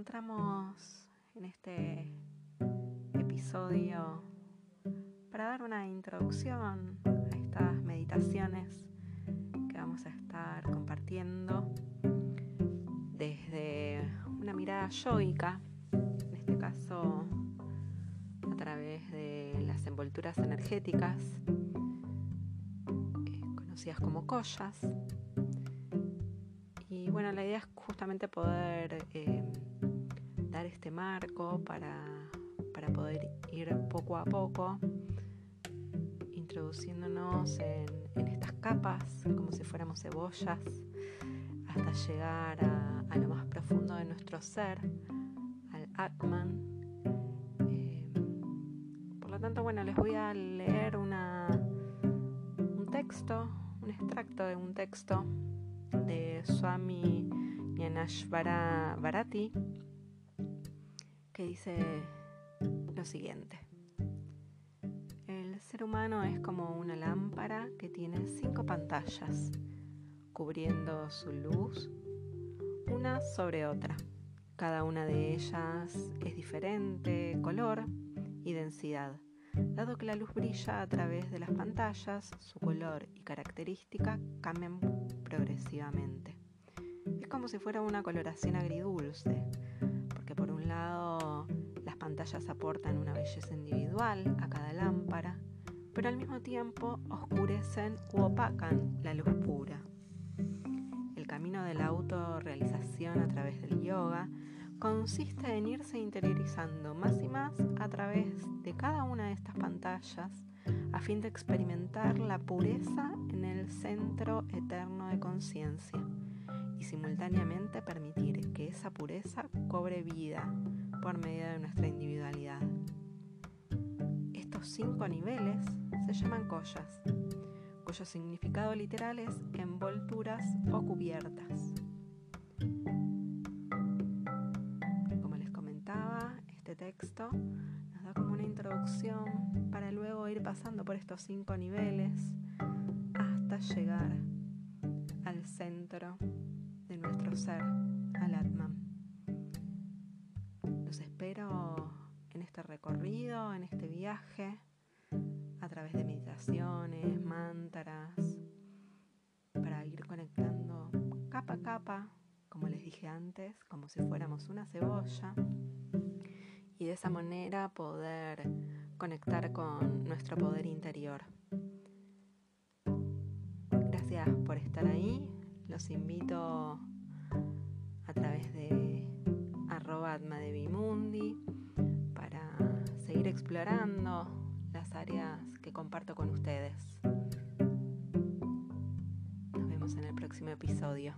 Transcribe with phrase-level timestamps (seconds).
[0.00, 2.10] encontramos en este
[3.12, 4.22] episodio
[5.30, 8.88] para dar una introducción a estas meditaciones
[9.68, 11.70] que vamos a estar compartiendo
[13.12, 15.60] desde una mirada yoica,
[15.92, 17.26] en este caso
[18.50, 21.20] a través de las envolturas energéticas
[23.26, 24.80] eh, conocidas como collas.
[26.88, 29.44] Y bueno, la idea es justamente poder eh,
[30.50, 31.94] dar este marco para,
[32.92, 34.78] poder ir poco a poco
[36.32, 37.86] introduciéndonos en,
[38.26, 40.58] estas capas como si fuéramos cebollas
[41.68, 44.80] hasta llegar a, lo más profundo de nuestro ser,
[45.72, 46.60] al Atman.
[47.70, 48.12] Eh,
[49.20, 51.48] por lo tanto, bueno, les voy a leer una,
[52.58, 53.48] un texto,
[53.82, 55.24] un extracto de un texto
[55.92, 57.28] de Swami
[57.74, 59.52] Nyanashvara Bharati,
[61.40, 61.74] que dice
[62.94, 63.58] lo siguiente.
[65.26, 69.50] El ser humano es como una lámpara que tiene cinco pantallas,
[70.34, 71.88] cubriendo su luz
[72.92, 73.96] una sobre otra.
[74.56, 77.86] Cada una de ellas es diferente color
[78.44, 79.18] y densidad.
[79.54, 84.78] Dado que la luz brilla a través de las pantallas, su color y característica cambian
[85.24, 86.36] progresivamente.
[87.18, 89.42] Es como si fuera una coloración agridulce,
[90.70, 95.38] las pantallas aportan una belleza individual a cada lámpara,
[95.92, 99.80] pero al mismo tiempo oscurecen u opacan la luz pura.
[101.16, 104.28] El camino de la autorrealización a través del yoga
[104.78, 110.44] consiste en irse interiorizando más y más a través de cada una de estas pantallas
[110.92, 116.00] a fin de experimentar la pureza en el centro eterno de conciencia
[116.80, 120.52] y simultáneamente permitir que esa pureza cobre vida
[121.00, 122.60] por medio de nuestra individualidad.
[124.32, 125.64] Estos cinco niveles
[126.06, 127.02] se llaman collas,
[127.84, 131.74] cuyo significado literal es envolturas o cubiertas.
[136.80, 137.28] texto
[137.92, 142.12] nos da como una introducción para luego ir pasando por estos cinco niveles
[143.14, 144.16] hasta llegar
[145.24, 146.16] al centro
[147.00, 148.76] nuestro ser, al Atman.
[150.84, 151.90] Los espero
[152.30, 154.58] en este recorrido, en este viaje,
[155.60, 158.38] a través de meditaciones, mantras,
[159.52, 160.90] para ir conectando
[161.28, 162.08] capa a capa,
[162.48, 165.34] como les dije antes, como si fuéramos una cebolla
[166.78, 168.48] y de esa manera poder
[168.96, 171.22] conectar con nuestro poder interior.
[173.70, 175.22] Gracias por estar ahí.
[175.68, 176.80] Los invito
[178.10, 179.06] a través de
[179.68, 181.36] arroba Mundi
[182.12, 182.40] para
[183.06, 184.26] seguir explorando
[184.72, 186.98] las áreas que comparto con ustedes.
[189.52, 191.14] Nos vemos en el próximo episodio.